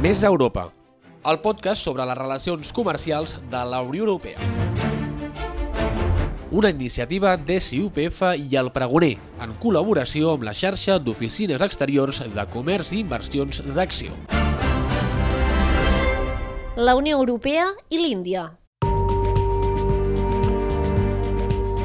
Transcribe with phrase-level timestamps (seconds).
[0.00, 0.70] Més Europa,
[1.30, 4.38] el podcast sobre les relacions comercials de la Unió Europea.
[6.50, 9.12] Una iniciativa d'SUPF i el Pregoner,
[9.44, 14.16] en col·laboració amb la xarxa d'oficines exteriors de comerç i inversions d'Acció.
[16.76, 18.59] La Unió Europea i l'Índia.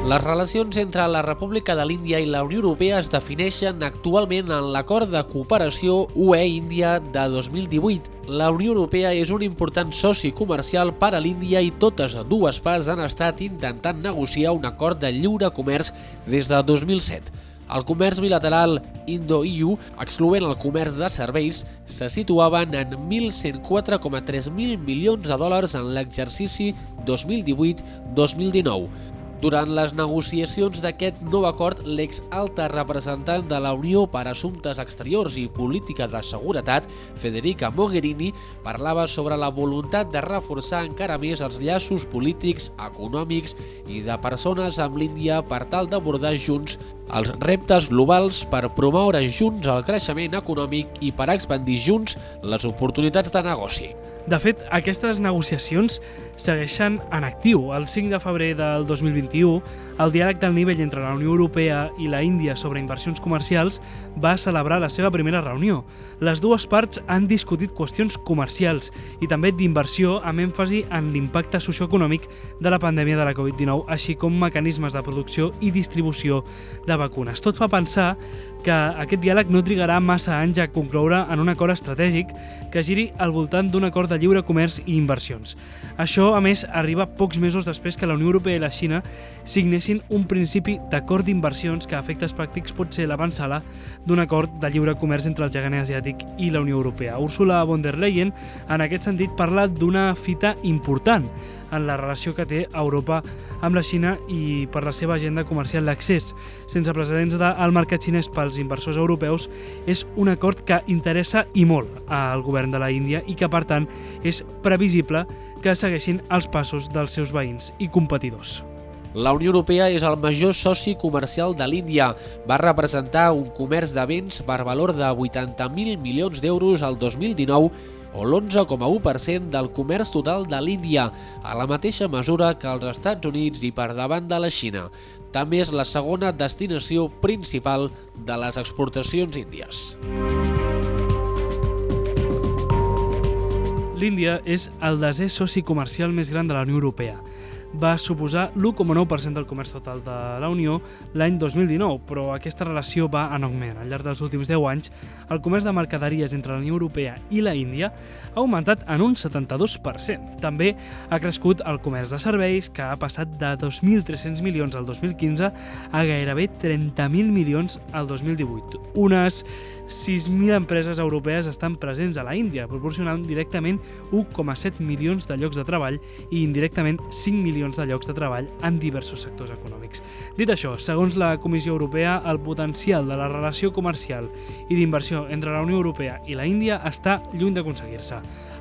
[0.06, 4.68] Les relacions entre la República de l'Índia i la Unió Europea es defineixen actualment en
[4.70, 8.30] l'acord de cooperació UE-Índia de 2018.
[8.38, 12.86] La Unió Europea és un important soci comercial per a l'Índia i totes dues parts
[12.92, 15.90] han estat intentant negociar un acord de lliure comerç
[16.30, 17.34] des de 2007.
[17.74, 18.78] El comerç bilateral
[19.10, 19.74] Indo-EU,
[20.06, 26.76] excloent el comerç de serveis, se situaven en 1.104,3 mil milions de dòlars en l'exercici
[27.10, 29.15] 2018-2019.
[29.36, 35.44] Durant les negociacions d'aquest nou acord, l'ex-alta representant de la Unió per Assumptes Exteriors i
[35.52, 36.88] Política de Seguretat,
[37.20, 38.30] Federica Mogherini,
[38.64, 43.52] parlava sobre la voluntat de reforçar encara més els llaços polítics, econòmics
[43.92, 46.80] i de persones amb l'Índia per tal d'abordar junts
[47.12, 53.36] els reptes globals per promoure junts el creixement econòmic i per expandir junts les oportunitats
[53.36, 53.92] de negoci.
[54.26, 56.00] De fet, aquestes negociacions
[56.36, 57.68] segueixen en actiu.
[57.76, 59.60] El 5 de febrer del 2021,
[60.02, 63.78] el diàleg del nivell entre la Unió Europea i la Índia sobre inversions comercials
[64.18, 65.84] va celebrar la seva primera reunió.
[66.18, 68.90] Les dues parts han discutit qüestions comercials
[69.22, 72.26] i també d'inversió amb èmfasi en l'impacte socioeconòmic
[72.60, 76.42] de la pandèmia de la Covid-19, així com mecanismes de producció i distribució
[76.88, 77.40] de vacunes.
[77.40, 78.16] Tot fa pensar
[78.64, 82.32] que aquest diàleg no trigarà massa anys a concloure en un acord estratègic
[82.72, 85.56] que giri al voltant d'un acord de lliure comerç i inversions.
[85.96, 89.02] Això, a més, arriba pocs mesos després que la Unió Europea i la Xina
[89.48, 93.62] signessin un principi d'acord d'inversions que a efectes pràctics pot ser l'avançala
[94.04, 97.18] d'un acord de lliure comerç entre el gegant asiàtic i la Unió Europea.
[97.18, 98.34] Ursula von der Leyen,
[98.68, 101.30] en aquest sentit, parla d'una fita important
[101.72, 103.22] en la relació que té Europa
[103.64, 106.32] amb la Xina i per la seva agenda comercial d'accés
[106.70, 109.48] sense precedents al mercat xinès pels inversors europeus
[109.86, 113.64] és un acord que interessa i molt al govern de la Índia i que, per
[113.64, 113.88] tant,
[114.22, 115.26] és previsible
[115.62, 118.62] que segueixin els passos dels seus veïns i competidors.
[119.16, 122.10] La Unió Europea és el major soci comercial de l'Índia.
[122.44, 127.70] Va representar un comerç de béns per valor de 80.000 milions d'euros al 2019
[128.16, 131.10] o l'11,1% del comerç total de l'Índia,
[131.44, 134.86] a la mateixa mesura que els Estats Units i per davant de la Xina.
[135.36, 139.84] També és la segona destinació principal de les exportacions índies.
[143.96, 147.20] L'Índia és el desè soci comercial més gran de la Unió Europea
[147.80, 150.78] va suposar l'1,9% del comerç total de la Unió
[151.16, 153.76] l'any 2019, però aquesta relació va en augment.
[153.80, 154.92] Al llarg dels últims 10 anys,
[155.30, 159.16] el comerç de mercaderies entre la Unió Europea i la Índia ha augmentat en un
[159.16, 160.40] 72%.
[160.42, 160.72] També
[161.10, 165.50] ha crescut el comerç de serveis, que ha passat de 2.300 milions al 2015
[165.92, 168.82] a gairebé 30.000 milions al 2018.
[168.94, 169.44] Unes
[169.88, 173.80] 6.000 empreses europees estan presents a la Índia, proporcionant directament
[174.10, 178.80] 1,7 milions de llocs de treball i indirectament 5 milions de llocs de treball en
[178.82, 180.02] diversos sectors econòmics.
[180.36, 184.26] Dit això, segons la Comissió Europea, el potencial de la relació comercial
[184.68, 188.18] i d'inversió entre la Unió Europea i la Índia està lluny d'aconseguir-se.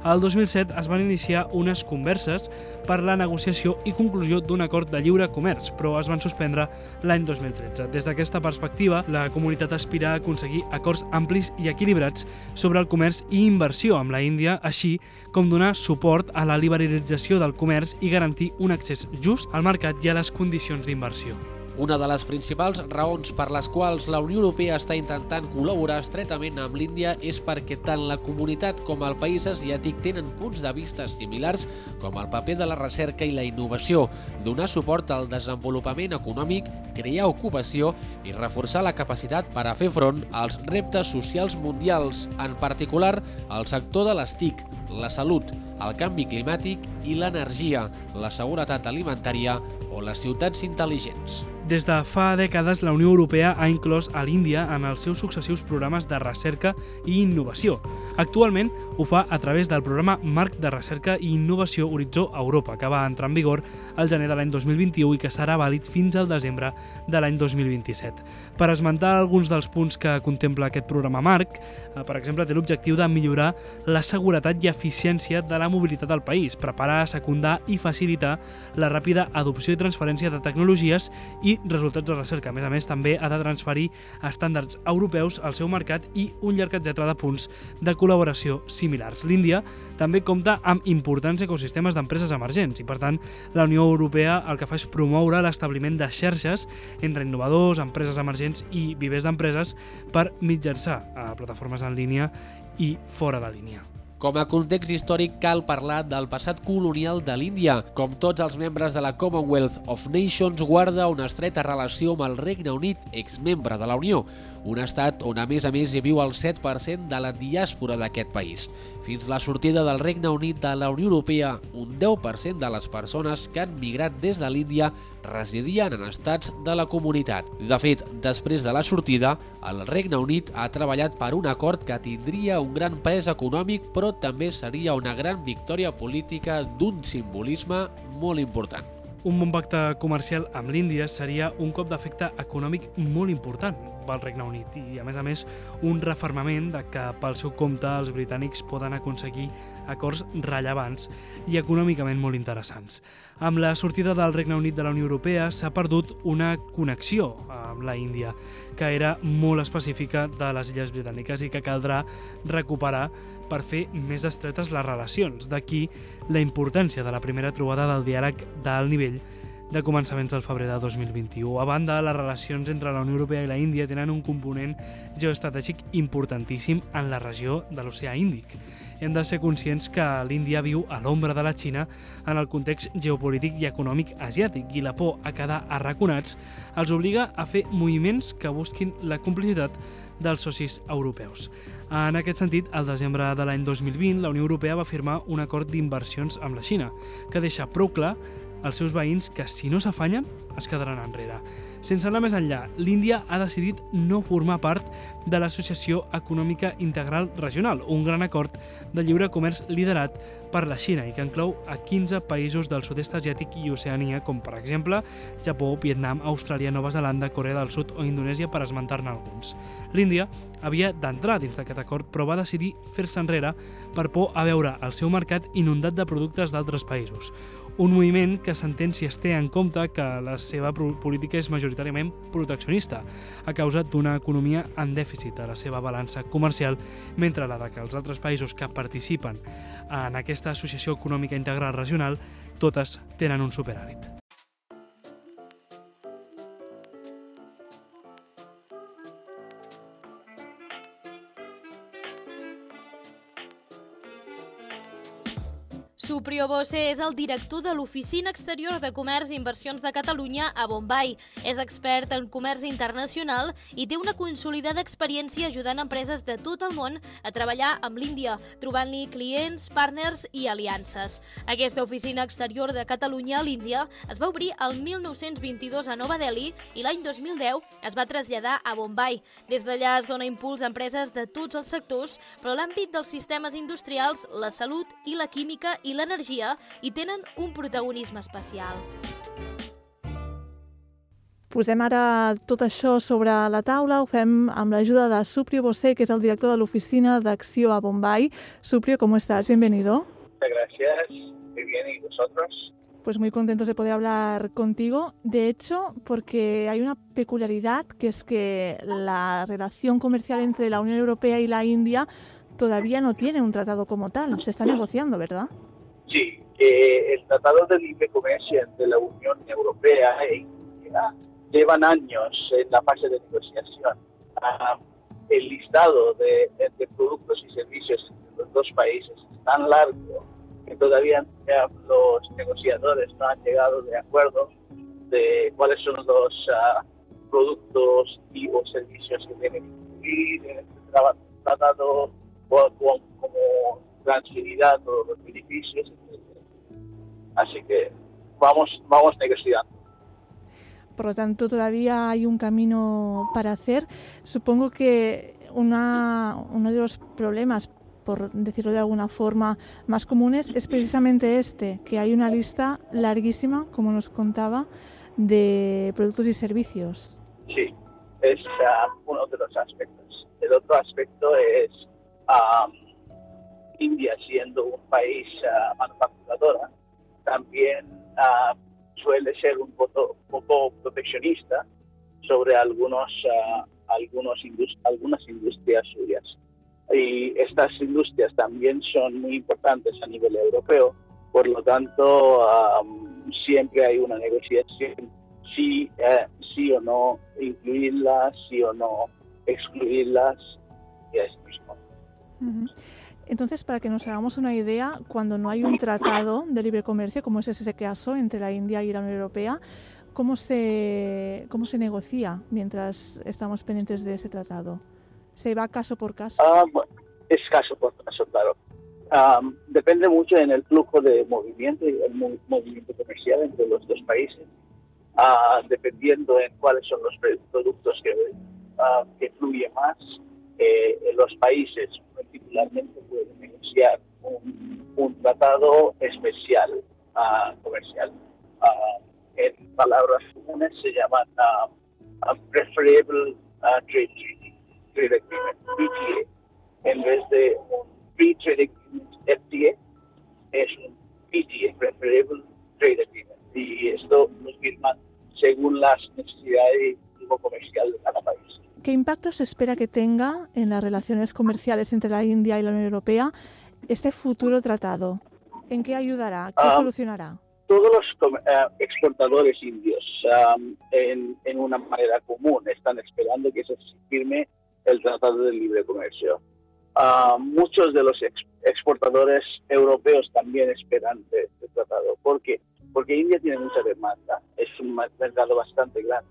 [0.08, 2.46] El 2007 es van iniciar unes converses
[2.88, 6.70] per la negociació i conclusió d'un acord de lliure comerç, però es van suspendre
[7.04, 7.90] l'any 2013.
[7.92, 13.26] Des d'aquesta perspectiva, la comunitat aspira a aconseguir acords amplis i equilibrats sobre el comerç
[13.32, 14.94] i inversió amb la Índia, així
[15.36, 20.00] com donar suport a la liberalització del comerç i garantir un accés just al mercat
[20.06, 21.36] i a les condicions d'inversió.
[21.78, 26.56] Una de les principals raons per les quals la Unió Europea està intentant col·laborar estretament
[26.64, 31.04] amb l'Índia és perquè tant la comunitat com el país asiàtic tenen punts de vista
[31.12, 31.66] similars
[32.00, 34.06] com el paper de la recerca i la innovació,
[34.46, 37.92] donar suport al desenvolupament econòmic, crear ocupació
[38.24, 43.18] i reforçar la capacitat per a fer front als reptes socials mundials, en particular
[43.50, 44.64] el sector de les TIC,
[44.96, 45.52] la salut,
[45.84, 49.58] el canvi climàtic i l'energia, la seguretat alimentària
[49.92, 51.44] o les ciutats intel·ligents.
[51.66, 55.64] Des de fa dècades, la Unió Europea ha inclòs a l'Índia en els seus successius
[55.66, 56.76] programes de recerca
[57.10, 57.80] i innovació.
[58.22, 58.70] Actualment
[59.00, 63.02] ho fa a través del programa Marc de Recerca i Innovació Horitzó Europa, que va
[63.10, 63.64] entrar en vigor
[63.96, 66.72] al gener de l'any 2021 i que serà vàlid fins al desembre
[67.08, 68.24] de l'any 2027.
[68.58, 72.96] Per esmentar alguns dels punts que contempla aquest programa marc, eh, per exemple, té l'objectiu
[72.96, 73.54] de millorar
[73.86, 78.38] la seguretat i eficiència de la mobilitat al país, preparar, secundar i facilitar
[78.76, 81.10] la ràpida adopció i transferència de tecnologies
[81.44, 82.50] i resultats de recerca.
[82.50, 83.90] A més a més, també ha de transferir
[84.24, 87.50] estàndards europeus al seu mercat i un llarg etcètera de punts
[87.82, 89.24] de col·laboració similars.
[89.26, 89.64] L'Índia
[90.00, 93.20] també compta amb importants ecosistemes d'empreses emergents i, per tant,
[93.54, 96.68] la Unió Europea el que fa és promoure l'establiment de xarxes
[97.02, 99.76] entre innovadors, empreses emergents i vivers d'empreses
[100.14, 102.32] per mitjançar a plataformes en línia
[102.78, 103.86] i fora de línia.
[104.16, 107.76] Com a context històric cal parlar del passat colonial de l'Índia.
[107.98, 112.38] Com tots els membres de la Commonwealth of Nations, guarda una estreta relació amb el
[112.40, 114.24] Regne Unit, exmembre de la Unió,
[114.64, 118.32] un estat on a més a més hi viu el 7% de la diàspora d'aquest
[118.34, 118.70] país.
[119.06, 123.44] Fins la sortida del Regne Unit de la Unió Europea, un 10% de les persones
[123.54, 124.88] que han migrat des de l'Índia
[125.22, 127.46] residien en estats de la comunitat.
[127.60, 129.36] De fet, després de la sortida,
[129.70, 134.10] el Regne Unit ha treballat per un acord que tindria un gran pes econòmic però
[134.26, 137.86] també seria una gran victòria política d'un simbolisme
[138.18, 138.95] molt important.
[139.26, 144.46] Un bon pacte comercial amb l'Índia seria un cop d'efecte econòmic molt important pel Regne
[144.46, 145.42] Unit i, a més a més,
[145.82, 149.48] un refermament de que pel seu compte els britànics poden aconseguir
[149.90, 151.10] acords rellevants
[151.50, 153.02] i econòmicament molt interessants.
[153.42, 157.82] Amb la sortida del Regne Unit de la Unió Europea s'ha perdut una connexió amb
[157.82, 158.36] la Índia,
[158.76, 162.04] que era molt específica de les illes britàniques i que caldrà
[162.50, 163.08] recuperar
[163.50, 165.50] per fer més estretes les relacions.
[165.50, 165.86] D'aquí
[166.30, 169.20] la importància de la primera trobada del diàleg d'alt nivell
[169.72, 171.60] de començaments del febrer de 2021.
[171.60, 174.76] A banda, les relacions entre la Unió Europea i la Índia tenen un component
[175.18, 178.56] geoestratègic importantíssim en la regió de l'oceà Índic.
[179.02, 181.88] Hem de ser conscients que l'Índia viu a l'ombra de la Xina
[182.26, 186.38] en el context geopolític i econòmic asiàtic i la por a quedar arraconats
[186.78, 189.76] els obliga a fer moviments que busquin la complicitat
[190.20, 191.50] dels socis europeus.
[191.92, 195.70] En aquest sentit, al desembre de l'any 2020, la Unió Europea va firmar un acord
[195.70, 196.90] d'inversions amb la Xina,
[197.32, 198.16] que deixa prou clar
[198.66, 200.26] als seus veïns que si no s'afanyen
[200.58, 201.38] es quedaran enrere.
[201.86, 204.88] Sense anar més enllà, l'Índia ha decidit no formar part
[205.30, 208.58] de l'Associació Econòmica Integral Regional, un gran acord
[208.94, 210.18] de lliure comerç liderat
[210.56, 214.40] per la Xina i que inclou a 15 països del sud-est asiàtic i Oceania, com
[214.40, 215.02] per exemple
[215.44, 219.52] Japó, Vietnam, Austràlia, Nova Zelanda, Corea del Sud o Indonèsia, per esmentar-ne alguns.
[219.92, 220.30] L'Índia
[220.64, 223.52] havia d'entrar dins d'aquest acord, però va decidir fer-se enrere
[223.98, 227.34] per por a veure el seu mercat inundat de productes d'altres països
[227.78, 232.12] un moviment que s'entén si es té en compte que la seva política és majoritàriament
[232.32, 233.02] proteccionista,
[233.46, 236.78] a causa d'una economia en dèficit a la seva balança comercial,
[237.18, 239.42] mentre la de que els altres països que participen
[239.92, 242.20] en aquesta associació econòmica integral regional
[242.60, 244.25] totes tenen un superàvit.
[256.06, 260.68] Suprio Bosse és el director de l'Oficina Exterior de Comerç i Inversions de Catalunya a
[260.70, 261.16] Bombay.
[261.42, 266.76] És expert en comerç internacional i té una consolidada experiència ajudant empreses de tot el
[266.78, 271.24] món a treballar amb l'Índia, trobant-li clients, partners i aliances.
[271.50, 276.52] Aquesta oficina exterior de Catalunya a l'Índia es va obrir el 1922 a Nova Delhi
[276.76, 279.24] i l'any 2010 es va traslladar a Bombay.
[279.50, 283.58] Des d'allà es dona impuls a empreses de tots els sectors, però l'àmbit dels sistemes
[283.58, 288.78] industrials, la salut i la química i l'energia i tenen un protagonisme especial.
[291.56, 296.04] Posem ara tot això sobre la taula, ho fem amb l'ajuda de Suprio Bosé, que
[296.04, 298.28] és el director de l'oficina d'acció a Bombay.
[298.62, 299.48] Suprio, ¿cómo estás?
[299.48, 300.04] Bienvenido.
[300.34, 301.10] Muchas gracias.
[301.10, 302.74] Muy bien, ¿y vosotros?
[303.06, 305.14] Pues muy contentos de poder hablar contigo.
[305.24, 310.98] De hecho, porque hay una peculiaridad, que es que la relación comercial entre la Unión
[310.98, 312.06] Europea y la India
[312.58, 314.42] todavía no tiene un tratado como tal.
[314.42, 315.48] Se está negociando, ¿verdad?
[316.08, 321.14] Sí, eh, el Tratado de Libre Comercio entre la Unión Europea e India
[321.52, 323.98] llevan años en la fase de negociación.
[324.42, 324.78] Ah,
[325.30, 330.26] el listado de, de, productos y servicios entre los dos países es tan largo
[330.66, 331.26] que todavía
[331.88, 334.50] los negociadores no han llegado de acuerdo
[335.10, 340.74] de cuáles son los uh, productos y o servicios que tienen que incluir en este
[341.44, 342.12] tratado
[342.50, 343.00] como,
[344.06, 345.92] transferirá todos los beneficios.
[347.36, 347.92] Así que
[348.40, 349.76] vamos, vamos negociando.
[350.96, 353.86] Por lo tanto, todavía hay un camino para hacer.
[354.24, 357.70] Supongo que una, uno de los problemas
[358.06, 359.58] por decirlo de alguna forma,
[359.88, 364.68] más comunes es precisamente este, que hay una lista larguísima, como nos contaba,
[365.18, 367.20] de productos y servicios.
[367.48, 367.74] Sí,
[368.22, 370.28] es uh, uno de los aspectos.
[370.40, 371.72] El otro aspecto es
[372.30, 372.85] um,
[373.80, 376.70] India siendo un país uh, manufacturadora,
[377.24, 377.86] también
[378.18, 378.58] uh,
[379.02, 381.66] suele ser un poco, poco, proteccionista
[382.28, 383.12] sobre algunos,
[383.88, 384.40] algunos
[384.84, 386.24] algunas industrias suyas.
[386.92, 390.96] Y estas industrias también son muy importantes a nivel europeo,
[391.32, 392.48] por lo tanto,
[392.82, 395.12] um, siempre hay una negociación
[395.56, 396.28] si eh,
[396.74, 399.06] o no incluirlas, sí o no
[399.46, 400.38] excluirlas,
[401.14, 401.76] y es mismo.
[403.28, 407.24] Entonces, para que nos hagamos una idea, cuando no hay un tratado de libre comercio,
[407.24, 409.60] como es ese caso entre la India y la Unión Europea,
[410.14, 414.80] ¿cómo se, cómo se negocia mientras estamos pendientes de ese tratado?
[415.34, 416.42] ¿Se va caso por caso?
[416.44, 416.64] Ah,
[417.30, 418.56] es caso por caso, claro.
[419.68, 422.14] depende mucho en el flujo de movimiento y el
[422.48, 424.46] movimiento comercial entre los dos países
[425.68, 427.16] dependiendo en cuáles son los
[427.52, 429.98] productos que, uh, que fluye más,
[430.58, 433.00] eh, los países particularmente
[433.76, 436.84] negociar un, un tratado especial
[437.64, 438.12] comercial.
[439.38, 441.28] en palabras comunes se llaman
[442.52, 444.54] Preferable Trade Treaty,
[444.94, 446.90] Trade Agreement, PTA.
[446.90, 449.78] En vez de un Free Trade Agreement, FTA,
[450.52, 450.96] es un
[451.32, 452.44] PTA, Preferable
[452.80, 453.56] Trade Agreement.
[453.56, 454.96] Y esto nos firma
[455.40, 456.98] según las necesidades
[457.42, 458.40] comercial de cada país.
[458.84, 462.70] ¿Qué impacto se espera que tenga en las relaciones comerciales entre la India y la
[462.70, 463.34] Unión Europea
[463.88, 465.20] este futuro tratado?
[465.70, 466.48] ¿En qué ayudará?
[466.48, 467.38] ¿Qué ah, solucionará?
[467.68, 470.04] Todos los eh, exportadores indios,
[470.92, 473.76] en, en, una manera común, están esperando que se
[474.10, 474.48] firme
[474.86, 476.40] el Tratado de Libre Comercio.
[476.96, 478.18] Ah, muchos de los
[478.64, 482.16] exportadores europeos también esperan este tratado.
[482.22, 482.62] ¿Por qué?
[482.94, 486.30] Porque India tiene mucha demanda, es un mercado bastante grande,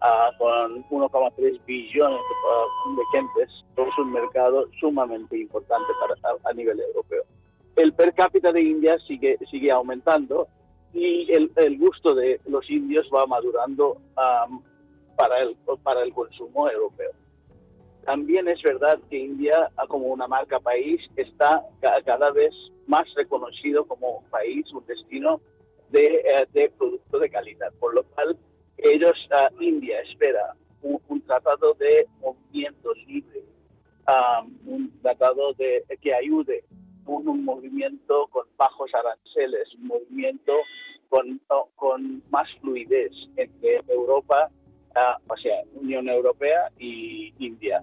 [0.00, 7.24] ah, con 1,3 billones de, gentes, es un mercado sumamente importante para, a, nivel europeo.
[7.76, 10.48] El per cápita de India sigue, sigue aumentando
[10.92, 13.98] y el, el gusto de los indios va madurando
[15.16, 17.10] para, el, para el consumo europeo.
[18.04, 21.64] También es verdad que India, como una marca país, está
[22.04, 22.52] cada vez
[22.86, 25.40] más reconocido como país, un destino
[25.90, 27.72] de, eh, de producto de calidad.
[27.80, 28.36] Por lo cual,
[28.78, 33.44] ellos, uh, India espera un, tratado de movimientos libres,
[34.66, 36.64] un tratado de, que ayude
[37.06, 40.52] un, un, movimiento con bajos aranceles, un movimiento
[41.08, 41.40] con,
[41.76, 44.50] con más fluidez entre Europa
[45.28, 47.82] o sea, Unión Europea y India.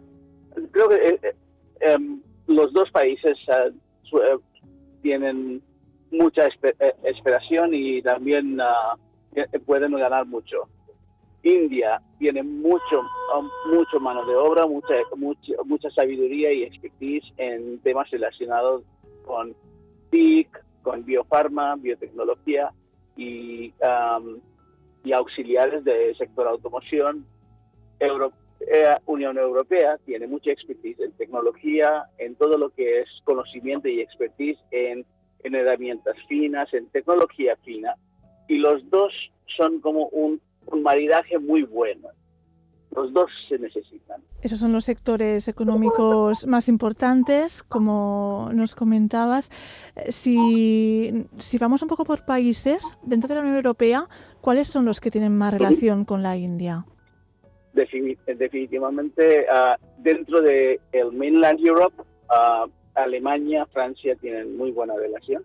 [0.72, 1.34] Creo que eh, eh,
[1.82, 4.38] em, los dos países eh,
[5.02, 5.62] tienen
[6.12, 6.48] mucha
[7.04, 8.98] esperación y también ah,
[9.66, 10.68] pueden ganar mucho.
[11.44, 13.02] India tiene mucho,
[13.36, 18.84] um, mucho mano de obra, mucha, mucha, mucha sabiduría y expertise en temas relacionados
[19.26, 19.56] con
[20.12, 22.72] TIC, con biofarma, biotecnología
[23.16, 24.40] y um,
[25.04, 27.26] y auxiliares del sector automoción.
[28.00, 33.88] Euro, eh, Unión Europea tiene mucha expertise en tecnología, en todo lo que es conocimiento
[33.88, 35.06] y expertise en,
[35.44, 37.96] en herramientas finas, en tecnología fina.
[38.48, 39.14] Y los dos
[39.58, 42.10] son como un, un maridaje muy bueno.
[42.96, 44.22] Los dos se necesitan.
[44.42, 49.50] Esos son los sectores económicos más importantes, como nos comentabas.
[50.10, 54.10] Si, si vamos un poco por países, dentro de la Unión Europea,
[54.42, 56.86] ¿cuáles son los que tienen más relación con la India?
[57.74, 61.96] definitivamente, uh, dentro de el mainland Europe,
[62.30, 65.44] uh, Alemania, Francia tienen muy buena relación.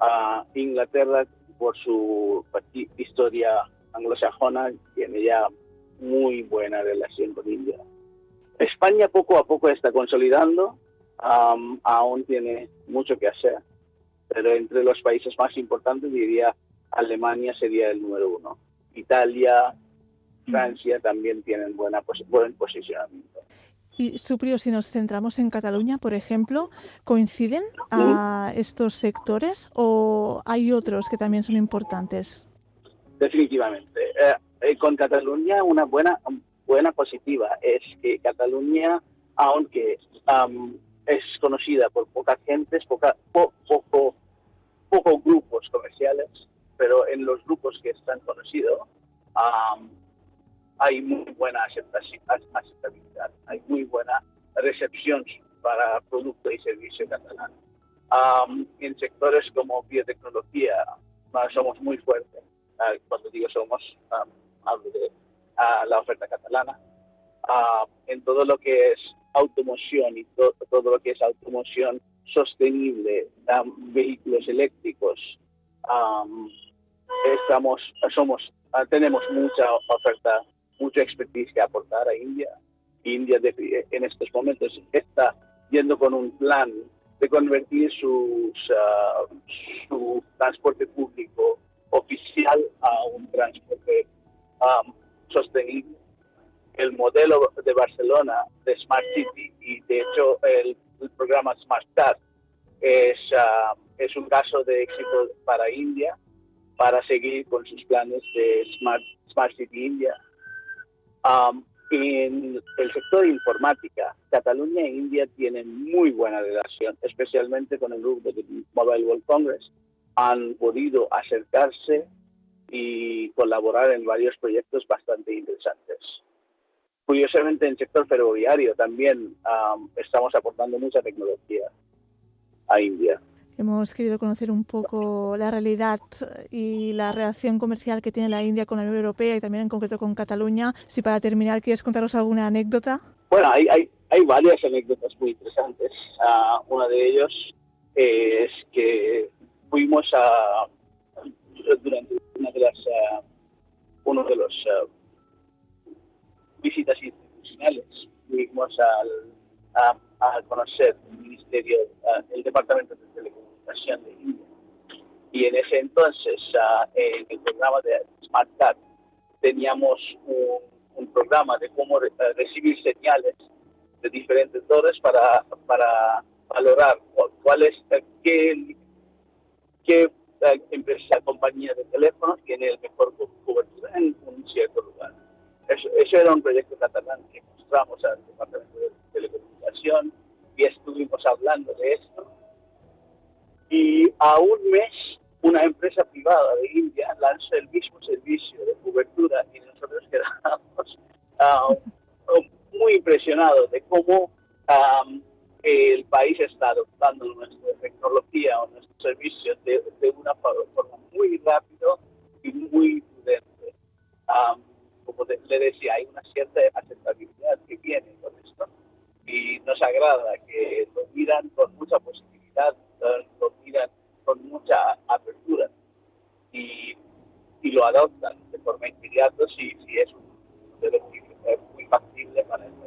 [0.00, 1.26] Uh, Inglaterra,
[1.58, 2.44] por su
[2.96, 5.46] historia anglosajona, tiene ya
[6.00, 7.78] muy buena relación con India.
[8.58, 10.78] España poco a poco está consolidando,
[11.18, 13.56] aún tiene mucho que hacer,
[14.28, 16.54] pero entre los países más importantes diría
[16.90, 18.58] Alemania sería el número uno.
[18.94, 19.74] Italia,
[20.46, 20.50] mm.
[20.50, 23.40] Francia también tienen buena buen posicionamiento.
[23.96, 26.70] Y Suprio, si nos centramos en Cataluña, por ejemplo,
[27.02, 32.47] ¿coinciden a estos sectores o hay otros que también son importantes?
[33.18, 34.00] Definitivamente.
[34.20, 36.18] Eh, eh, con Cataluña una buena,
[36.66, 39.02] buena positiva es que Cataluña,
[39.36, 39.98] aunque
[41.06, 44.14] es conocida por poca gente, poca, poco,
[44.88, 46.28] poco grupos comerciales,
[46.76, 48.80] pero en los grupos que están conocidos
[50.78, 54.22] hay muy buena aceptabilidad, hay muy buena
[54.54, 55.24] recepción
[55.62, 57.52] para producto y servicio catalán.
[58.10, 60.74] Um, en sectores como biotecnología
[61.34, 62.42] uh, somos muy fuertes.
[62.78, 63.82] Uh, cuando digo somos,
[64.12, 64.30] um,
[64.64, 66.78] hablo de uh, la oferta catalana.
[68.06, 69.00] en todo lo que es
[69.34, 72.00] automoción y to todo lo que es automoción
[72.32, 75.18] sostenible, um, vehículos eléctricos,
[75.88, 76.48] um,
[77.42, 77.80] estamos,
[78.14, 78.52] somos,
[78.90, 80.42] tenemos mucha oferta,
[80.78, 82.48] mucha expertise que aportar a India.
[83.02, 85.34] India de, en estos momentos está
[85.70, 86.70] yendo con un plan
[87.18, 89.34] de convertir sus, uh,
[89.88, 91.58] su transporte público
[91.90, 94.06] oficial a un transporte
[94.60, 94.92] um,
[95.28, 95.96] sostenible.
[96.74, 102.18] El modelo de Barcelona de Smart City y de hecho el, el programa Smart Card
[102.80, 106.16] es, uh, es un caso de éxito para India
[106.76, 109.02] para seguir con sus planes de Smart,
[109.32, 110.14] Smart City India.
[111.24, 117.92] Um, en el sector de informática, Cataluña e India tienen muy buena relación, especialmente con
[117.92, 119.70] el grupo de Mobile World Congress.
[120.20, 122.04] Han podido acercarse
[122.70, 125.98] y colaborar en varios proyectos bastante interesantes.
[127.06, 131.70] Curiosamente, en el sector ferroviario también um, estamos aportando mucha tecnología
[132.66, 133.20] a India.
[133.56, 136.00] Hemos querido conocer un poco la realidad
[136.50, 139.68] y la relación comercial que tiene la India con la Unión Europea y también en
[139.68, 140.74] concreto con Cataluña.
[140.88, 143.00] Si para terminar quieres contaros alguna anécdota.
[143.30, 145.92] Bueno, hay, hay, hay varias anécdotas muy interesantes.
[146.18, 147.54] Uh, una de ellos
[147.94, 149.30] es que
[149.98, 150.66] fuimos a,
[151.82, 153.22] durante una de las, uh,
[154.04, 154.88] uno de los uh,
[156.62, 157.84] visitas institucionales,
[158.28, 159.08] fuimos al,
[159.74, 161.78] a, a conocer el Ministerio,
[162.34, 164.46] el Departamento de Telecomunicaciones de India.
[165.32, 168.48] Y en ese entonces, uh, en el programa de Smart
[169.40, 170.58] teníamos un,
[170.96, 173.34] un, programa de cómo re, uh, recibir señales
[174.02, 176.98] de diferentes torres para, para valorar
[177.42, 178.76] cuál es, uh, qué,
[179.88, 180.10] qué
[180.70, 183.12] empresa, compañía de teléfonos tiene el mejor
[183.44, 185.12] cobertura en un cierto lugar.
[185.66, 190.12] Eso, eso era un proyecto catalán que mostramos al Departamento de Telecomunicación
[190.56, 192.30] y estuvimos hablando de esto
[193.70, 194.92] y a un mes
[195.40, 200.98] una empresa privada de India lanza el mismo servicio de cobertura y nosotros quedamos
[201.40, 202.36] uh,
[202.76, 204.30] muy impresionados de cómo
[204.68, 205.22] um,
[205.62, 211.86] el país está adoptando nuestra tecnología o nuestros servicios de, de una forma muy rápida
[212.42, 213.74] y muy prudente.
[214.28, 214.62] Um,
[215.04, 218.66] como de, le decía, hay una cierta aceptabilidad que viene con esto
[219.26, 222.76] y nos agrada que lo miran con mucha positividad
[223.40, 223.90] lo miran
[224.24, 225.70] con mucha apertura
[226.52, 226.96] y,
[227.62, 230.22] y lo adoptan de forma inmediata si, si es un
[230.74, 231.22] modelo muy,
[231.74, 232.77] muy factible para el.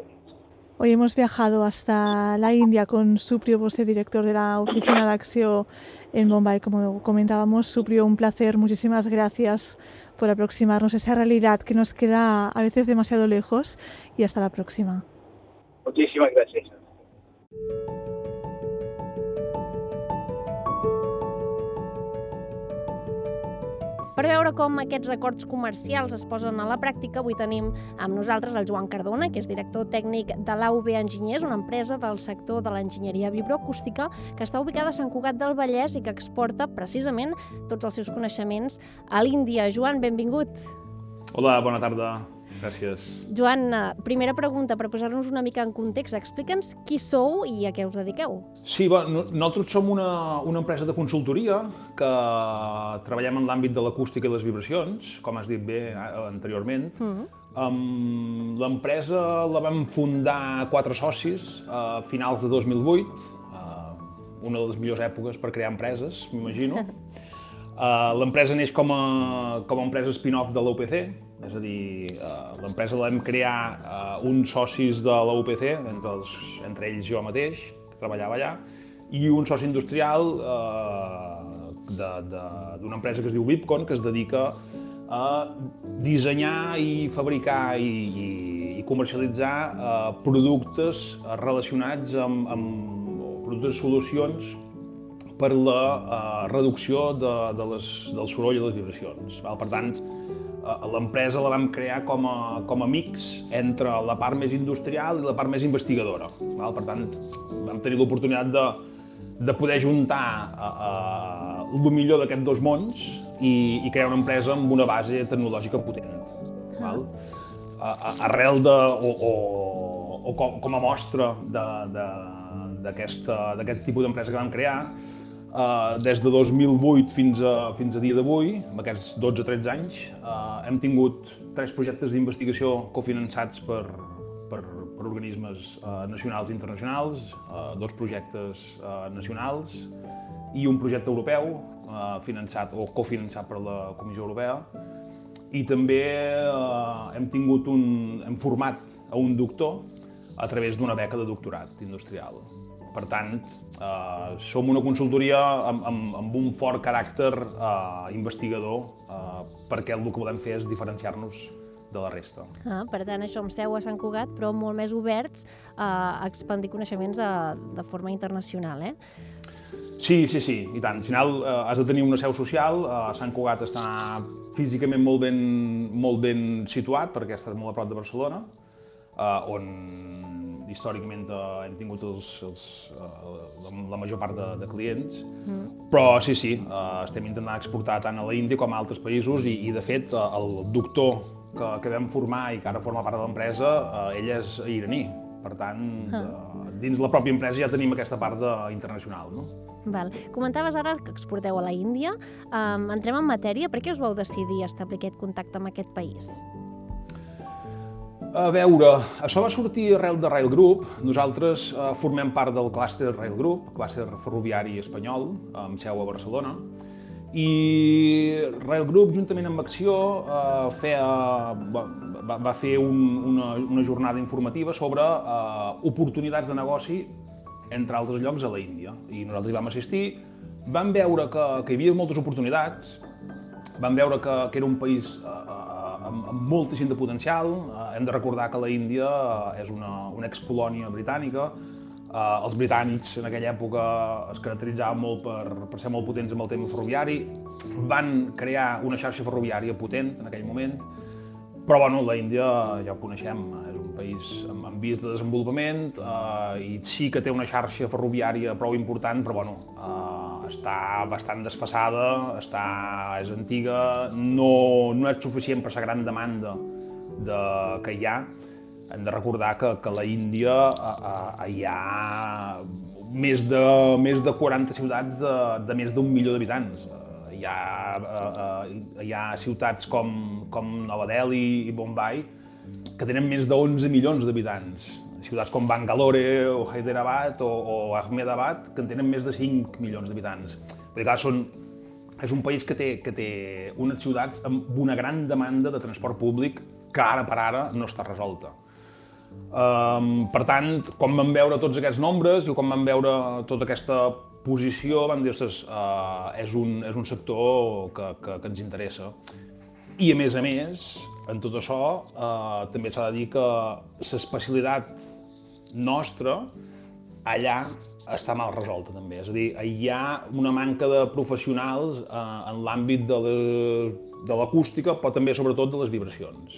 [0.83, 5.67] Hoy hemos viajado hasta la India con Suprio Bosé, director de la Oficina de Acción
[6.11, 6.59] en Bombay.
[6.59, 8.57] Como comentábamos, Suprio, un placer.
[8.57, 9.77] Muchísimas gracias
[10.17, 13.77] por aproximarnos a esa realidad que nos queda a veces demasiado lejos
[14.17, 15.05] y hasta la próxima.
[15.85, 16.71] Muchísimas gracias.
[24.11, 28.57] Per veure com aquests acords comercials es posen a la pràctica, avui tenim amb nosaltres
[28.59, 32.73] el Joan Cardona, que és director tècnic de l'AUB Enginyers, una empresa del sector de
[32.75, 37.37] l'enginyeria vibroacústica que està ubicada a Sant Cugat del Vallès i que exporta precisament
[37.71, 39.71] tots els seus coneixements a l'Índia.
[39.71, 40.51] Joan, benvingut.
[41.31, 42.17] Hola, bona tarda.
[42.61, 43.07] Gràcies.
[43.33, 47.73] Joan, eh, primera pregunta, per posar-nos una mica en context, explica'ns qui sou i a
[47.73, 48.37] què us dediqueu.
[48.63, 51.63] Sí, bueno, nosaltres som una, una empresa de consultoria
[51.97, 52.11] que
[53.07, 56.91] treballem en l'àmbit de l'acústica i les vibracions, com has dit bé eh, anteriorment.
[56.99, 57.29] Mm -hmm.
[57.55, 63.07] Um, L'empresa la vam fundar quatre socis a finals de 2008,
[63.51, 66.85] uh, una de les millors èpoques per crear empreses, m'imagino.
[67.75, 70.95] Uh, L'empresa neix com a, com a empresa spin-off de l'UPC,
[71.47, 76.35] és a dir, uh, l'empresa la vam crear uh, uns socis de l'UPC, entre, els,
[76.67, 77.57] entre ells jo mateix,
[77.89, 78.51] que treballava allà,
[79.11, 81.41] i un soci industrial uh,
[81.91, 84.51] d'una empresa que es diu Vipcon, que es dedica
[85.11, 85.23] a
[86.05, 88.27] dissenyar i fabricar i, i,
[88.79, 91.03] i comercialitzar uh, productes
[91.41, 93.01] relacionats amb, amb
[93.43, 94.53] productes solucions
[95.41, 99.41] per la uh, reducció de, de les, del soroll i les vibracions.
[99.43, 99.59] Val?
[99.59, 99.91] Per tant,
[100.61, 102.37] l'empresa la vam crear com a,
[102.69, 106.29] com a mix entre la part més industrial i la part més investigadora.
[106.39, 106.75] Val?
[106.77, 107.05] Per tant,
[107.67, 108.65] vam tenir l'oportunitat de,
[109.41, 113.01] de poder juntar uh, uh, el millor d'aquests dos mons
[113.41, 116.11] i, i crear una empresa amb una base tecnològica potent.
[116.77, 117.07] Val?
[117.81, 117.95] Uh,
[118.27, 119.31] arrel de, o, o,
[120.29, 122.07] o com, com a mostra de, de,
[122.85, 124.77] d'aquest tipus d'empresa que vam crear,
[125.51, 130.61] Uh, des de 2008 fins a, fins a dia d'avui, amb aquests 12-13 anys, uh,
[130.63, 133.81] hem tingut tres projectes d'investigació cofinançats per,
[134.47, 134.61] per,
[134.95, 139.75] per organismes uh, nacionals i internacionals, uh, dos projectes uh, nacionals
[140.55, 144.55] i un projecte europeu uh, finançat o cofinançat per la Comissió Europea.
[145.51, 146.05] I també
[146.47, 147.83] uh, hem tingut un,
[148.23, 149.81] hem format a un doctor
[150.39, 152.39] a través d'una beca de doctorat industrial.
[152.95, 153.37] Per tant,
[153.77, 160.05] eh, som una consultoria amb, amb, amb un fort caràcter eh, investigador eh, perquè el
[160.09, 161.39] que volem fer és diferenciar-nos
[161.91, 162.45] de la resta.
[162.65, 165.43] Ah, per tant, això amb seu a Sant Cugat, però molt més oberts
[165.75, 167.31] a expandir coneixements de,
[167.75, 168.95] de forma internacional, eh?
[170.01, 170.97] Sí, sí, sí, i tant.
[170.97, 173.83] Al final eh, has de tenir una seu social, eh, Sant Cugat està
[174.57, 175.37] físicament molt ben,
[175.93, 178.41] molt ben situat perquè està molt a prop de Barcelona,
[179.13, 179.69] eh, on
[180.71, 182.63] històricament eh, hem tingut els, els,
[182.95, 183.09] eh,
[183.65, 185.89] la, la major part de, de clients, mm.
[185.93, 189.57] però sí, sí, eh, estem intentant exportar tant a l'Índia com a altres països i,
[189.67, 191.21] i de fet, eh, el doctor
[191.57, 195.03] que, que vam formar i que ara forma part de l'empresa, eh, ell és iraní.
[195.41, 196.21] Per tant, ah.
[196.21, 199.33] eh, dins la pròpia empresa ja tenim aquesta part de, internacional.
[199.33, 199.47] No?
[199.85, 200.11] Val.
[200.35, 202.13] Comentaves ara que exporteu a la Índia.
[202.51, 203.69] Um, entrem en matèria.
[203.73, 206.29] Per què us vau decidir establir aquest contacte amb aquest país?
[208.31, 208.89] A veure,
[209.19, 210.85] això va sortir arrel de Rail Group.
[211.03, 215.25] Nosaltres eh, formem part del clúster Rail Group, clúster ferroviari espanyol,
[215.59, 216.53] amb seu a Barcelona.
[217.35, 217.49] I
[218.63, 221.03] Rail Group, juntament amb Acció, eh, feia,
[221.75, 221.83] va,
[222.47, 227.01] va fer un, una, una jornada informativa sobre eh, oportunitats de negoci,
[227.75, 228.95] entre altres llocs, a la Índia.
[229.11, 230.05] I nosaltres hi vam assistir,
[230.71, 232.95] vam veure que, que hi havia moltes oportunitats,
[233.83, 235.61] vam veure que, que era un país eh,
[236.11, 237.51] amb, amb moltíssim de potencial.
[237.51, 241.49] Eh, hem de recordar que la Índia eh, és una, una excolònia britànica.
[242.11, 243.83] Eh, els britànics en aquella època
[244.33, 247.21] es caracteritzaven molt per, per ser molt potents amb el tema ferroviari.
[247.91, 250.77] Van crear una xarxa ferroviària potent en aquell moment,
[251.67, 252.45] però bueno, la Índia
[252.85, 257.21] ja ho coneixem, és un país amb, amb vist de desenvolupament eh, i sí que
[257.23, 260.20] té una xarxa ferroviària prou important, però bueno, eh,
[260.51, 260.75] està
[261.11, 262.65] bastant desfassada, està,
[263.21, 266.55] és antiga, no, no és suficient per la gran demanda
[267.25, 267.41] de,
[267.85, 268.21] que hi ha.
[268.91, 271.77] Hem de recordar que, que a la Índia a, a, hi ha
[273.11, 273.61] més de,
[274.03, 275.35] més de 40 ciutats de,
[275.67, 276.87] de més d'un milió d'habitants.
[277.31, 278.67] Hi, ha,
[279.01, 280.11] hi ha ciutats com,
[280.53, 282.21] com Nova Delhi i Bombay
[282.99, 284.91] que tenen més de 11 milions d'habitants
[285.25, 290.09] ciutats com Bangalore o Hyderabad o, o Ahmedabad, que en tenen més de 5 milions
[290.09, 290.57] d'habitants.
[290.93, 291.43] Perquè clar, són,
[292.21, 293.29] és un país que té, que té
[293.81, 298.05] unes ciutats amb una gran demanda de transport públic que ara per ara no està
[298.07, 298.51] resolta.
[299.51, 303.13] Um, per tant, quan vam veure tots aquests nombres i quan vam veure
[303.47, 304.01] tota aquesta
[304.43, 309.11] posició, vam dir, ostres, uh, és, un, és un sector que, que, que ens interessa.
[310.01, 310.85] I a més a més,
[311.29, 311.79] en tot això,
[312.09, 313.43] eh, també s'ha de dir que
[314.01, 314.87] l'especialitat
[315.75, 316.37] nostra
[317.27, 317.57] allà
[318.11, 319.21] està mal resolta també.
[319.21, 320.03] És a dir, hi ha
[320.33, 326.57] una manca de professionals eh, en l'àmbit de l'acústica, però també sobretot de les vibracions.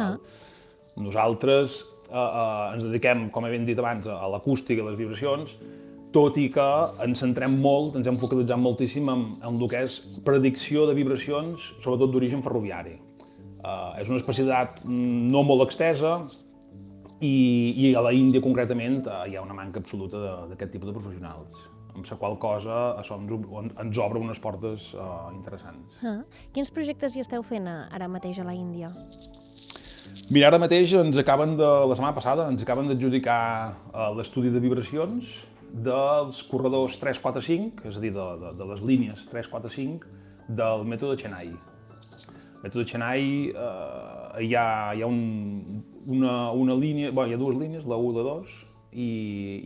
[0.00, 0.14] Ah.
[0.96, 5.56] Nosaltres eh, eh, ens dediquem, com he ben dit abans, a l'acústica i les vibracions,
[6.14, 6.66] tot i que
[7.02, 11.72] ens centrem molt, ens hem focalitzat moltíssim en, en el que és predicció de vibracions,
[11.82, 13.00] sobretot d'origen ferroviari.
[13.64, 16.18] Uh, és una especialitat no molt extesa,
[17.24, 17.34] i,
[17.84, 21.70] i a la Índia concretament eh, hi ha una manca absoluta d'aquest tipus de professionals
[21.94, 25.94] amb la qual cosa això ens, ens obre unes portes uh, interessants.
[26.02, 26.16] Ah.
[26.54, 28.90] Quins projectes hi esteu fent ara mateix a la Índia?
[30.30, 33.42] Mira, ara mateix ens acaben de, la setmana passada, ens acaben d'adjudicar
[33.92, 35.30] uh, l'estudi de vibracions
[35.86, 41.54] dels corredors 345, és a dir, de, de, de les línies 345 del mètode Chennai.
[42.64, 47.58] Mètode Chennai eh, hi, ha, hi ha un, una, una línia, bueno, hi ha dues
[47.60, 48.54] línies, la 1 i la 2,
[48.94, 49.08] i,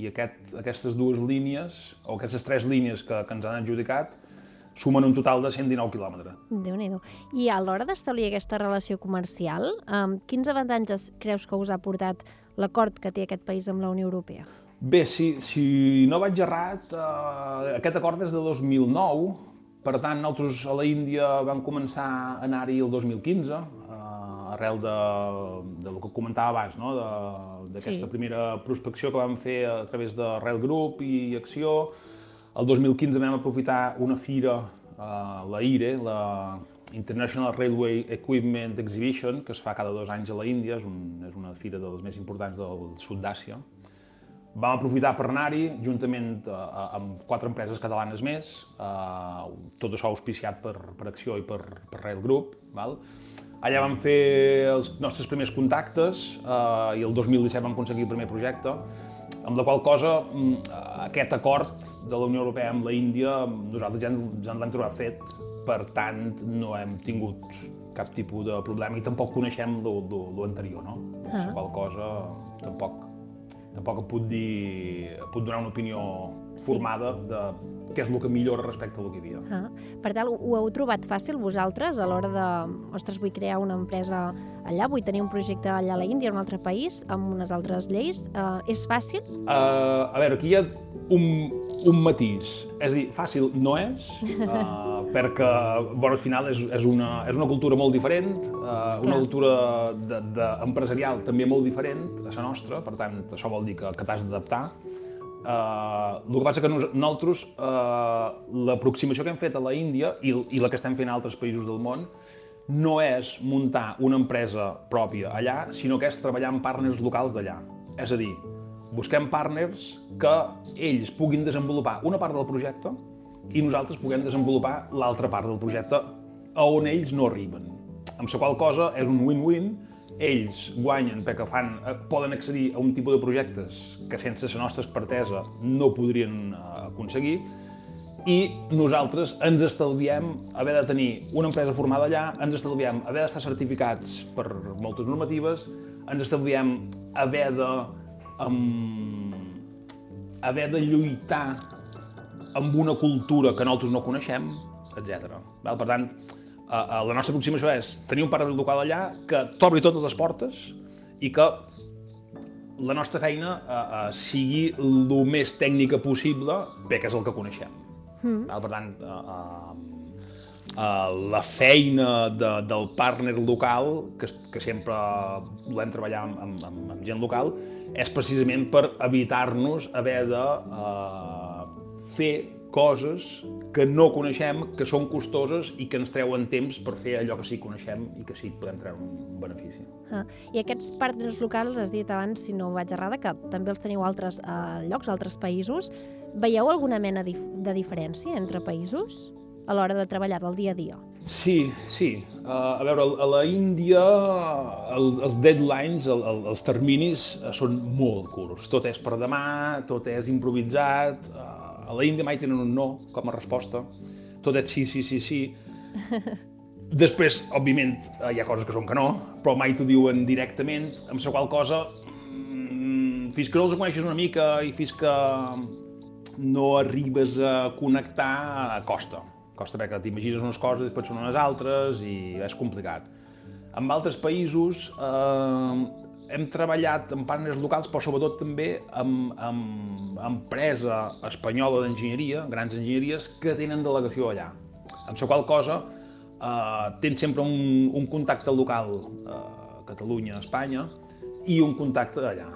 [0.02, 4.16] i aquest, aquestes dues línies, o aquestes tres línies que, que ens han adjudicat,
[4.78, 6.34] sumen un total de 119 quilòmetres.
[6.50, 6.90] déu nhi
[7.34, 12.22] I a l'hora d'establir aquesta relació comercial, um, quins avantatges creus que us ha portat
[12.56, 14.46] l'acord que té aquest país amb la Unió Europea?
[14.80, 19.32] Bé, si, si no vaig errat, eh, aquest acord és de 2009,
[19.84, 23.60] per tant, nosaltres a la Índia vam començar a anar-hi el 2015,
[24.52, 24.96] arrel de,
[25.84, 26.94] de lo que comentava abans, no?
[27.68, 28.10] d'aquesta sí.
[28.10, 31.92] primera prospecció que vam fer a través de Rail Group i Acció.
[32.58, 34.58] El 2015 vam aprofitar una fira,
[34.96, 36.20] uh, la IRE, la
[36.96, 41.26] International Railway Equipment Exhibition, que es fa cada dos anys a la Índia, és, un,
[41.28, 43.60] és una fira de les més importants del sud d'Àsia,
[44.54, 46.58] Vam aprofitar per anar-hi, juntament eh,
[46.98, 48.48] amb quatre empreses catalanes més,
[48.80, 49.42] eh,
[49.78, 52.56] tot això auspiciat per, per Acció i per, per Rail Group.
[52.74, 52.96] Val?
[53.66, 54.18] Allà vam fer
[54.70, 58.74] els nostres primers contactes eh, i el 2017 vam aconseguir el primer projecte,
[59.44, 60.70] amb la qual cosa mm,
[61.08, 65.22] aquest acord de la Unió Europea amb la Índia nosaltres ja ens l'hem trobat fet,
[65.68, 67.44] per tant no hem tingut
[67.98, 70.96] cap tipus de problema i tampoc coneixem l'anterior, no?
[71.26, 71.48] Ah.
[71.48, 72.08] La qual cosa
[72.62, 73.07] tampoc
[73.78, 76.02] tampoc puc, dir, puc donar una opinió
[76.64, 77.28] formada sí.
[77.30, 77.42] de
[77.94, 79.40] què és el que millora respecte al que hi havia.
[79.54, 79.68] Ah.
[80.02, 82.48] Per tant, ho heu trobat fàcil vosaltres a l'hora de,
[82.96, 84.28] ostres, vull crear una empresa
[84.68, 87.54] allà, vull tenir un projecte allà a la Índia, en un altre país, amb unes
[87.54, 88.26] altres lleis.
[88.34, 89.22] Uh, és fàcil?
[89.46, 90.64] Uh, a veure, aquí hi ha
[91.14, 91.24] un,
[91.88, 92.66] un matís.
[92.78, 95.48] És a dir, fàcil no és, uh, perquè,
[95.94, 99.52] bueno, al final és, és, una, és una cultura molt diferent, uh, una cultura
[99.96, 103.92] de, de, empresarial també molt diferent a la nostra, per tant, això vol dir que,
[103.96, 104.62] que t'has d'adaptar.
[105.38, 108.36] Uh, el que passa que nosaltres, uh,
[108.68, 111.38] l'aproximació que hem fet a la Índia i, i la que estem fent a altres
[111.40, 112.04] països del món,
[112.68, 117.56] no és muntar una empresa pròpia allà, sinó que és treballar amb partners locals d'allà.
[117.98, 118.34] És a dir,
[118.92, 120.34] busquem partners que
[120.76, 122.92] ells puguin desenvolupar una part del projecte
[123.54, 126.00] i nosaltres puguem desenvolupar l'altra part del projecte
[126.54, 127.68] a on ells no arriben.
[128.18, 129.70] Amb la qual cosa és un win-win,
[130.18, 133.78] ells guanyen perquè fan, eh, poden accedir a un tipus de projectes
[134.10, 137.38] que sense la nostra expertesa no podrien eh, aconseguir
[138.26, 143.44] i nosaltres ens estalviem haver de tenir una empresa formada allà, ens estalviem haver d'estar
[143.44, 144.48] certificats per
[144.82, 145.68] moltes normatives,
[146.10, 146.74] ens estalviem
[147.14, 147.68] haver de
[148.44, 149.32] um,
[150.42, 151.77] haver de lluitar
[152.56, 154.50] amb una cultura que nosaltres no coneixem,
[154.96, 155.38] etc.
[155.64, 156.08] Per tant,
[156.68, 160.58] la nostra aproximació és tenir un parc local allà que t'obri totes les portes
[161.24, 161.46] i que
[162.78, 167.34] la nostra feina uh, uh, sigui el més tècnica possible, bé que és el que
[167.34, 167.72] coneixem.
[168.22, 168.44] Mm.
[168.46, 169.72] Per tant, uh,
[170.76, 174.94] uh, la feina de, del partner local, que, que sempre
[175.66, 177.52] volem treballar amb, amb, amb, amb gent local,
[177.98, 181.47] és precisament per evitar-nos haver de uh,
[182.16, 182.32] fer
[182.70, 183.24] coses
[183.72, 187.46] que no coneixem, que són costoses i que ens treuen temps per fer allò que
[187.48, 189.84] sí que coneixem i que sí que podem treure un benefici.
[190.12, 193.82] Ah, I aquests partners locals, has dit abans, si no vaig errada, que també els
[193.84, 195.90] teniu a altres uh, llocs, a altres països.
[196.38, 199.28] Veieu alguna mena dif de diferència entre països
[199.68, 200.96] a l'hora de treballar del dia a dia?
[201.28, 202.24] Sí, sí.
[202.40, 204.00] Uh, a veure, a la Índia
[204.96, 208.68] el, els deadlines, el, el, els terminis uh, són molt curts.
[208.72, 211.20] Tot és per demà, tot és improvisat.
[211.34, 211.57] Uh,
[211.88, 213.82] a la Índia mai tenen un no com a resposta.
[214.44, 215.40] Tot és sí, sí, sí, sí.
[217.02, 217.96] Després, òbviament,
[218.32, 219.08] hi ha coses que són que no,
[219.44, 221.82] però mai t'ho diuen directament, amb la qual cosa,
[222.28, 225.12] mmm, fins que no els coneixes una mica i fins que
[226.38, 229.20] no arribes a connectar, costa.
[229.58, 233.08] Costa perquè t'imagines unes coses, després són unes altres i és complicat.
[233.76, 238.68] En altres països eh, hem treballat amb partners locals, però sobretot també
[239.00, 244.50] amb, amb empresa espanyola d'enginyeria, grans enginyeries, que tenen delegació allà.
[245.08, 249.42] Amb la qual cosa eh, tens sempre un, un contacte local eh,
[249.88, 250.86] Catalunya, Espanya,
[251.48, 252.50] i un contacte allà.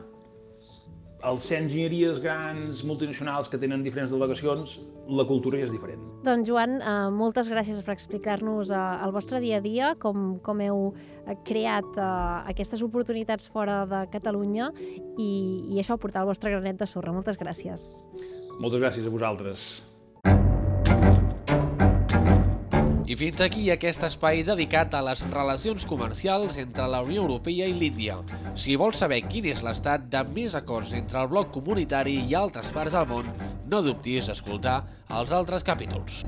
[1.23, 4.73] Els ser enginyeries grans, multinacionals, que tenen diferents delegacions,
[5.07, 6.01] la cultura és diferent.
[6.27, 10.65] Doncs Joan, eh, moltes gràcies per explicar-nos eh, el vostre dia a dia, com, com
[10.65, 12.09] heu eh, creat eh,
[12.51, 14.73] aquestes oportunitats fora de Catalunya
[15.15, 15.31] i,
[15.71, 17.15] i això, portar el vostre granet de sorra.
[17.15, 17.93] Moltes gràcies.
[18.59, 19.71] Moltes gràcies a vosaltres.
[23.13, 27.75] I fins aquí aquest espai dedicat a les relacions comercials entre la Unió Europea i
[27.77, 28.15] l'Índia.
[28.57, 32.73] Si vols saber quin és l'estat de més acords entre el bloc comunitari i altres
[32.73, 33.29] parts del món,
[33.69, 34.79] no dubtis a escoltar
[35.21, 36.23] els altres capítols.